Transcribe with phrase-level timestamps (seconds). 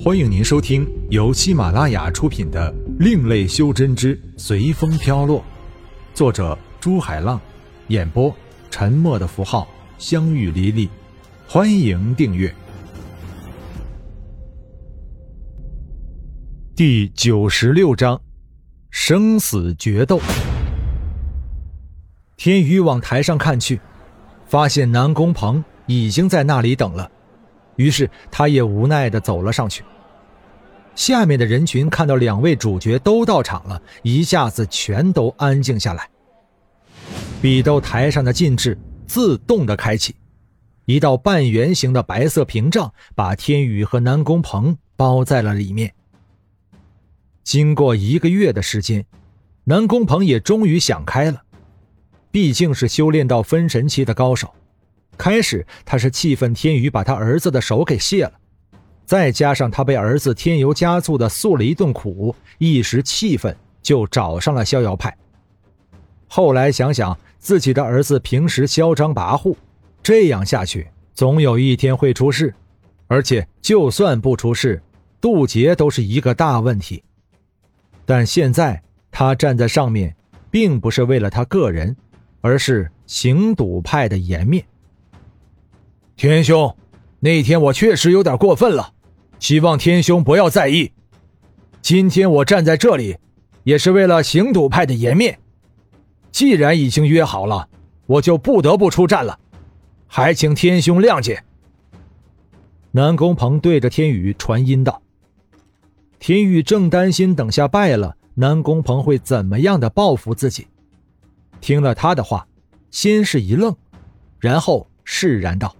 [0.00, 5.40] 欢迎您收听由喜马拉雅出品的《另类修真之随风飘落》，
[6.14, 7.40] 作者朱海浪，
[7.88, 8.32] 演播
[8.70, 9.66] 沉默的符号、
[9.98, 10.88] 相遇离离。
[11.48, 12.54] 欢迎订阅。
[16.76, 18.20] 第九十六章：
[18.90, 20.20] 生死决斗。
[22.36, 23.80] 天宇往台上看去，
[24.46, 27.10] 发现南宫鹏已经在那里等了。
[27.78, 29.84] 于是他也无奈地走了上去。
[30.96, 36.10] 下面的人群看到两位主角都到场了，一下子全都安静下来。
[37.40, 40.12] 比斗台上的禁制自动的开启，
[40.86, 45.94] 一道半圆形的白色屏障把天宇和南宫鹏包在了里面。
[47.44, 49.06] 经过一个月的时间，
[49.62, 51.40] 南宫鹏也终于想开了，
[52.32, 54.52] 毕竟是修炼到分神期的高手。
[55.18, 58.32] 开始他是气愤天宇把他儿子的手给卸了，
[59.04, 65.14] 再加上他被儿子添油加醋的诉了一顿苦，一时气愤就找上了逍遥派。
[66.28, 69.56] 后来想想自己的儿子平时嚣张跋扈，
[70.02, 72.54] 这样下去总有一天会出事，
[73.06, 74.80] 而且就算不出事，
[75.20, 77.02] 渡劫都是一个大问题。
[78.06, 80.14] 但现在他站在上面，
[80.50, 81.96] 并不是为了他个人，
[82.40, 84.64] 而是行赌派的颜面。
[86.18, 86.76] 天兄，
[87.20, 88.92] 那天我确实有点过分了，
[89.38, 90.90] 希望天兄不要在意。
[91.80, 93.16] 今天我站在这里，
[93.62, 95.38] 也是为了行赌派的颜面。
[96.32, 97.68] 既然已经约好了，
[98.06, 99.38] 我就不得不出战了，
[100.08, 101.44] 还请天兄谅解。
[102.90, 105.00] 南宫鹏对着天宇传音道
[106.18, 110.66] ：“天宇正担心等下败了，南宫鹏会怎么样的报复自己。
[111.60, 112.44] 听了他的话，
[112.90, 113.72] 先是一愣，
[114.40, 115.72] 然后释然道。”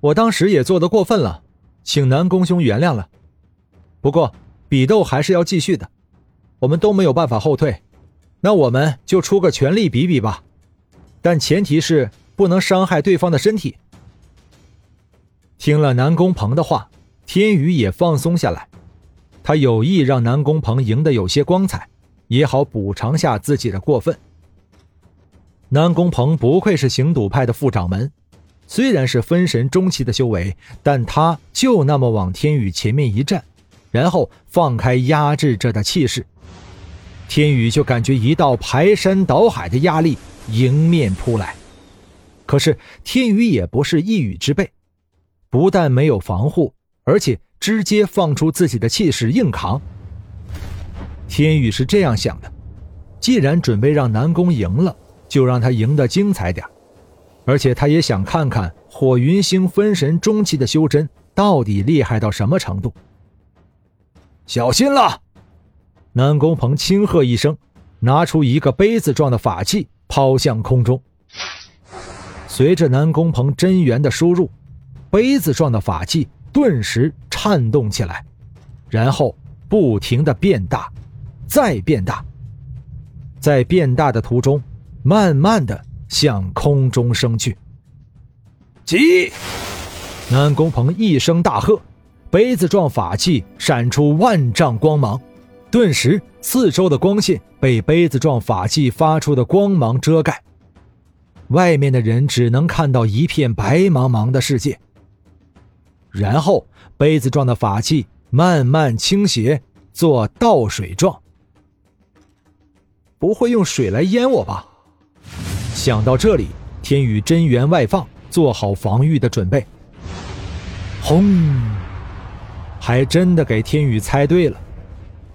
[0.00, 1.42] 我当时也做的过分了，
[1.82, 3.08] 请南宫兄原谅了。
[4.00, 4.32] 不过
[4.68, 5.90] 比斗还是要继续的，
[6.60, 7.82] 我们都没有办法后退，
[8.40, 10.44] 那我们就出个全力比比吧，
[11.20, 13.76] 但前提是不能伤害对方的身体。
[15.58, 16.88] 听了南宫鹏的话，
[17.26, 18.68] 天宇也放松下来，
[19.42, 21.88] 他有意让南宫鹏赢得有些光彩，
[22.28, 24.16] 也好补偿下自己的过分。
[25.70, 28.12] 南宫鹏不愧是行赌派的副掌门。
[28.70, 33.42] 虽然是分神中期的修为，但他就那么往天宇前面一站，
[33.90, 36.24] 然后放开压制着的气势，
[37.28, 40.18] 天宇就感觉一道排山倒海的压力
[40.50, 41.54] 迎面扑来。
[42.44, 44.70] 可是天宇也不是一羽之辈，
[45.48, 46.74] 不但没有防护，
[47.04, 49.80] 而且直接放出自己的气势硬扛。
[51.26, 52.52] 天宇是这样想的：
[53.18, 54.94] 既然准备让南宫赢了，
[55.26, 56.70] 就让他赢得精彩点儿。
[57.48, 62.92] 而且他也想看看火云星分神中期的修真到底厉害到什么程度。
[64.46, 65.22] 小心了！
[66.12, 67.56] 南宫鹏轻喝一声，
[68.00, 71.00] 拿出一个杯子状的法器抛向空中。
[72.46, 74.50] 随着南宫鹏真元的输入，
[75.08, 78.22] 杯子状的法器顿时颤动起来，
[78.90, 79.34] 然后
[79.70, 80.92] 不停的变大，
[81.46, 82.22] 再变大，
[83.40, 84.62] 在变大的途中，
[85.02, 85.87] 慢慢的。
[86.08, 87.56] 向空中升去。
[88.84, 89.32] 急！
[90.30, 91.80] 南宫鹏一声大喝，
[92.30, 95.18] 杯子状法器闪出万丈光芒，
[95.70, 100.42] 顿时四周的光线被杯子状法器发出的光芒遮盖，
[101.48, 104.78] 外面的人只能看到一片白茫茫的世界。
[106.10, 106.66] 然后，
[106.98, 111.18] 杯子状的法器慢慢倾斜，做倒水状。
[113.18, 114.67] 不会用水来淹我吧？
[115.78, 116.48] 想到这里，
[116.82, 119.64] 天宇真元外放，做好防御的准备。
[121.00, 121.24] 轰！
[122.80, 124.60] 还真的给天宇猜对了。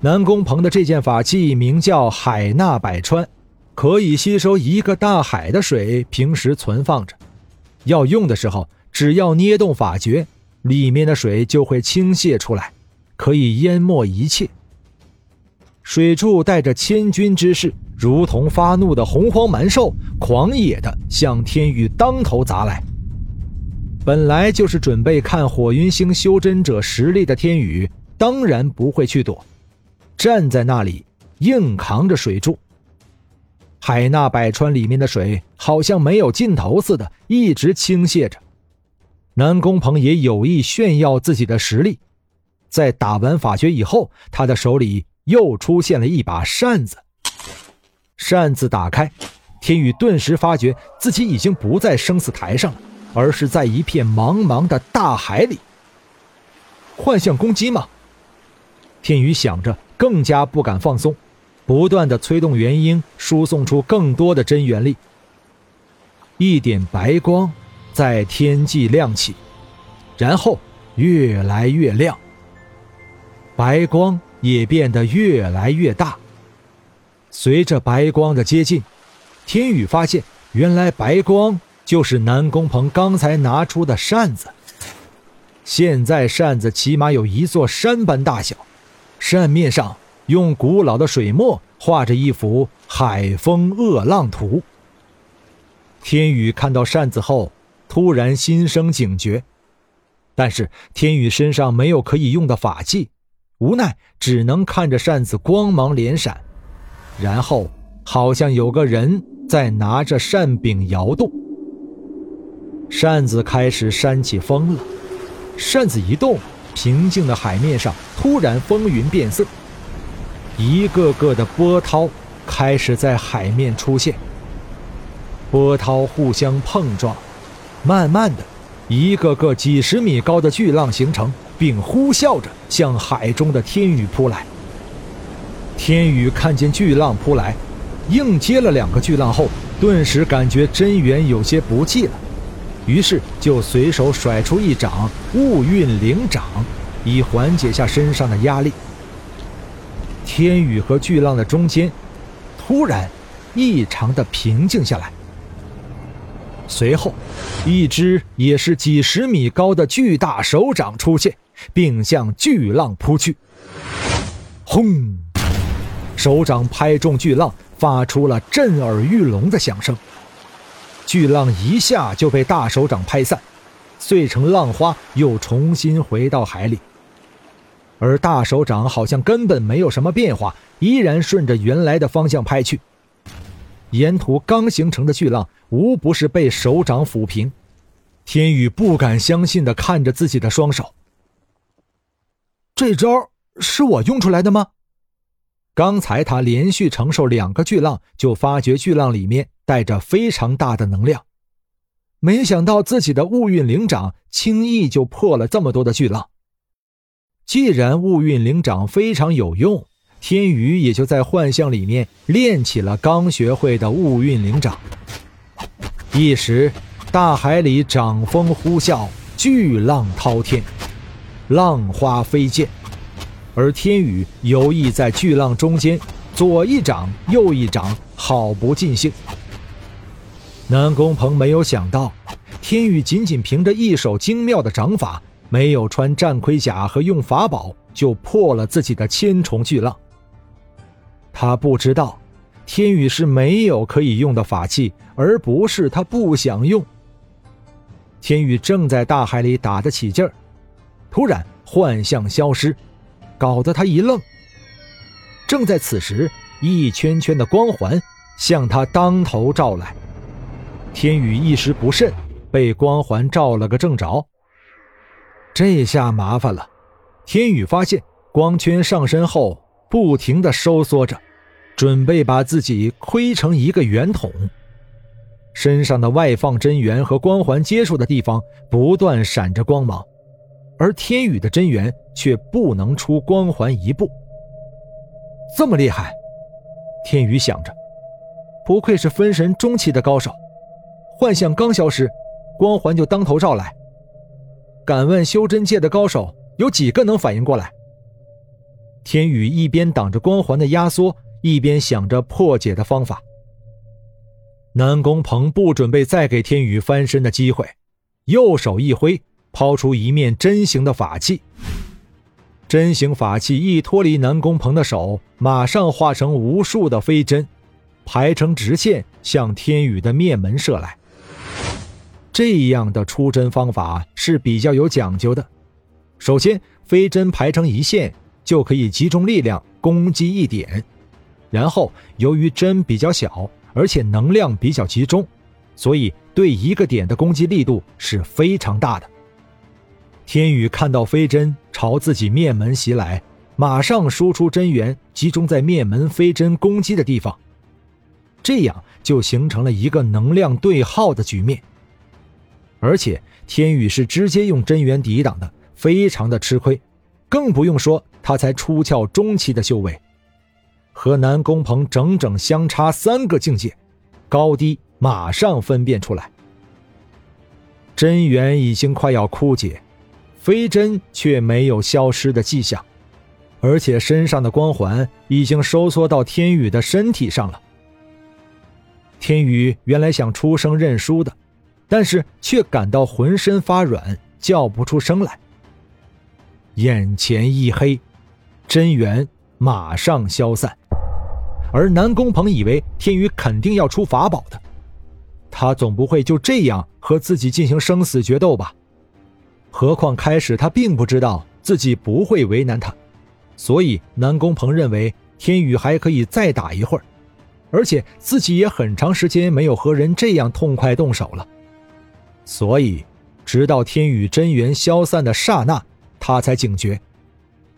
[0.02, 3.26] 南宫鹏的这件法器名叫海纳百川，
[3.74, 7.16] 可以吸收一个大海的水，平时存放着。
[7.86, 10.28] 要用的时候，只要捏动法诀，
[10.64, 12.74] 里面的水就会倾泻出来，
[13.16, 14.50] 可以淹没一切。
[15.84, 17.74] 水柱带着千钧之势。
[17.96, 22.84] 如同发怒的洪荒蛮兽，狂野的向天宇当头砸来。
[24.06, 29.46] 本来就是准备看火云星修真者实力的天宇，当然不会去躲，
[30.18, 31.06] 站在那里
[31.40, 32.58] 硬扛着水柱。
[33.80, 38.38] 海纳百川里面的水好像没有尽头似的，一直倾泻着。
[39.36, 42.00] 南宫鹏也有意炫耀自己的实力，
[42.70, 46.98] 在打完法诀以后，他的手里又出现了一把扇子。
[48.26, 49.12] 扇子打开，
[49.60, 52.78] 天宇顿时发觉自己已经不在生死台上了，
[53.14, 55.60] 而是在一片茫茫的大海里。
[56.96, 57.86] 幻象攻击吗？
[59.02, 61.14] 天宇想着，更加不敢放松，
[61.66, 64.96] 不断的催动元婴，输送出更多的真元力。
[66.38, 67.52] 一点白光
[67.92, 69.36] 在天际亮起，
[70.18, 70.58] 然后
[70.96, 72.18] 越来越亮。
[73.58, 76.18] 白光也变得越来越大。
[77.36, 78.84] 随着白光的接近，
[79.48, 84.50] 天宇发现，原来白光就是南宫鹏刚才拿出的扇子。
[85.66, 88.56] 现在扇子起码有一座山般大小，
[89.18, 89.98] 扇面上
[90.28, 94.62] 用古老的水墨画着一幅海风恶浪图。
[96.04, 97.52] 天宇看到扇子后，
[97.90, 99.44] 突然心生警觉，
[100.36, 103.10] 但是天宇身上没有可以用的法器，
[103.58, 106.42] 无奈只能看着扇子光芒连闪，
[107.20, 107.70] 然后
[108.04, 111.32] 好像有个人在拿着扇柄摇动，
[112.90, 114.80] 扇子开始扇起风了。
[115.56, 116.38] 扇子一动，
[116.74, 119.46] 平静的海面上突然风云变色，
[120.58, 122.10] 一个个的波涛
[122.46, 124.16] 开始在海面出现。
[125.52, 127.16] 波涛互相碰撞，
[127.84, 128.44] 慢慢的，
[128.88, 134.44] 一个个几十米高的巨浪形成，并呼啸着向海中的天宇扑来。
[135.78, 137.56] 天宇看见巨浪扑来，
[138.10, 139.50] 硬接了两个巨浪后，
[139.80, 142.12] 顿时感觉真元有些不济了。
[142.86, 146.44] 于是就随手甩出一掌雾韵灵掌，
[147.06, 148.72] 以缓解下身上的压力。
[150.26, 151.92] 天宇和巨浪的中间，
[152.58, 153.10] 突然
[153.56, 155.12] 异常的平静下来。
[156.68, 157.14] 随后，
[157.66, 161.36] 一只也是几十米高的巨大手掌出现，
[161.74, 163.36] 并向巨浪扑去。
[164.64, 165.23] 轰！
[166.24, 169.94] 手掌拍中巨浪，发出了震耳欲聋的响声。
[171.06, 173.38] 巨浪一下就被大手掌拍散，
[174.00, 176.80] 碎成浪花，又重新回到海里。
[178.00, 182.80] 而大手掌好像根本没有什么变化，依然顺着原来的方向拍去。
[183.90, 187.52] 沿途刚形成的巨浪，无不是被手掌抚平。
[188.24, 190.94] 天宇不敢相信地看着自己的双手。
[192.74, 193.10] 这招
[193.60, 194.68] 是我用出来的吗？
[195.76, 201.24] 刚才他连续承受两个巨浪，就发觉巨浪里面带着非常大的能量，
[202.20, 206.28] 没想到自己的雾韵灵掌轻易就破了这么多的巨浪。
[207.46, 209.86] 既然雾韵灵掌非常有用，
[210.22, 214.78] 天宇也就在幻象里面练起了刚学会的雾韵灵掌。
[216.14, 216.72] 一时，
[217.12, 220.64] 大海里掌风呼啸，巨浪滔天，
[221.48, 222.70] 浪花飞溅。
[223.56, 226.00] 而天宇游弋在巨浪中间，
[226.34, 229.12] 左一掌，右一掌，好不尽兴。
[230.68, 232.12] 南宫鹏没有想到，
[232.62, 239.96] 天宇仅仅凭着一手精妙的掌法，没有穿战盔甲和用法宝，就破了自己的千重巨浪。
[241.32, 242.18] 他不知道，
[242.66, 246.84] 天宇是没有可以用的法器，而不是他不想用。
[248.20, 250.34] 天宇正在大海里打得起劲儿，
[251.12, 252.76] 突然幻象消失。
[253.44, 254.22] 搞得他一愣。
[255.46, 256.32] 正在此时，
[256.62, 258.02] 一圈圈的光环
[258.38, 259.94] 向他当头照来，
[260.94, 262.14] 天宇一时不慎，
[262.50, 264.26] 被光环照了个正着。
[265.54, 266.70] 这下麻烦了，
[267.26, 268.02] 天宇发现
[268.32, 271.20] 光圈上身后不停的收缩着，
[271.76, 274.32] 准备把自己亏成一个圆筒。
[275.54, 278.42] 身上的外放真元和光环接触的地方
[278.72, 280.02] 不断闪着光芒。
[280.84, 284.12] 而天宇的真元却不能出光环一步，
[285.56, 286.14] 这么厉害！
[287.06, 287.74] 天宇想着，
[288.66, 290.30] 不愧是分神中期的高手，
[291.18, 292.12] 幻象刚消失，
[292.60, 293.74] 光环就当头照来。
[294.86, 297.72] 敢问修真界的高手有几个能反应过来？
[299.06, 303.24] 天宇一边挡着光环的压缩，一边想着破解的方法。
[304.74, 307.66] 南宫鹏不准备再给天宇翻身的机会，
[308.26, 309.22] 右手一挥。
[309.54, 311.42] 抛出一面针形的法器，
[312.68, 317.48] 针形法器一脱离南宫鹏的手，马上化成无数的飞针，
[318.04, 320.98] 排成直线向天宇的面门射来。
[322.34, 325.48] 这样的出针方法是比较有讲究的。
[326.18, 328.12] 首先，飞针排成一线，
[328.44, 330.84] 就可以集中力量攻击一点。
[331.52, 335.24] 然后，由于针比较小，而且能量比较集中，
[335.76, 339.08] 所以对一个点的攻击力度是非常大的。
[340.26, 343.22] 天宇看到飞针朝自己面门袭来，
[343.56, 347.38] 马上输出真元，集中在面门飞针攻击的地方，
[348.42, 351.62] 这样就形成了一个能量对耗的局面。
[352.80, 356.82] 而且天宇是直接用真元抵挡的，非常的吃亏，
[357.30, 360.02] 更不用说他才出窍中期的修为，
[360.94, 363.76] 和南宫鹏整整相差三个境界，
[364.28, 366.32] 高低马上分辨出来。
[367.96, 369.80] 真元已经快要枯竭，
[370.44, 372.84] 飞针却没有消失的迹象，
[373.62, 377.62] 而且身上的光环已经收缩到天宇的身体上了。
[379.22, 381.32] 天宇原来想出声认输的，
[381.88, 385.40] 但是却感到浑身发软，叫不出声来。
[386.74, 387.98] 眼前一黑，
[388.68, 389.26] 真元
[389.58, 390.78] 马上消散，
[391.72, 394.62] 而南宫鹏以为天宇肯定要出法宝的。
[395.50, 398.76] 他总不会就这样和自己进行生死决斗吧？
[399.76, 402.94] 何况开始他并不知道自己不会为难他，
[403.58, 407.04] 所以南宫鹏认为天宇还可以再打一会儿，
[407.72, 411.48] 而且自己也很长时间没有和人这样痛快动手了。
[412.46, 413.04] 所以，
[413.44, 415.82] 直到天宇真元消散的刹那，
[416.20, 417.02] 他才警觉，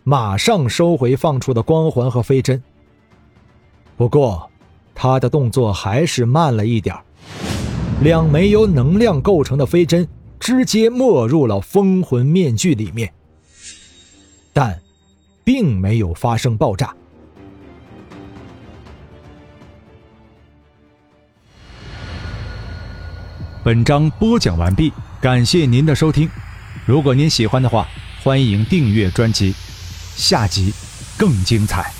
[0.03, 2.61] 马上收回放出的光环和飞针。
[3.95, 4.51] 不过，
[4.93, 6.93] 他的动作还是慢了一点。
[8.01, 10.05] 两枚由能量构成的飞针
[10.45, 13.11] 直接没入了封魂面具里面，
[14.53, 14.79] 但
[15.43, 16.95] 并没有发生爆炸。
[23.63, 26.29] 本章播讲完毕，感谢您的收听。
[26.85, 27.87] 如果您喜欢的话，
[28.23, 29.51] 欢迎订阅专辑，
[30.15, 30.71] 下集
[31.17, 31.94] 更精彩。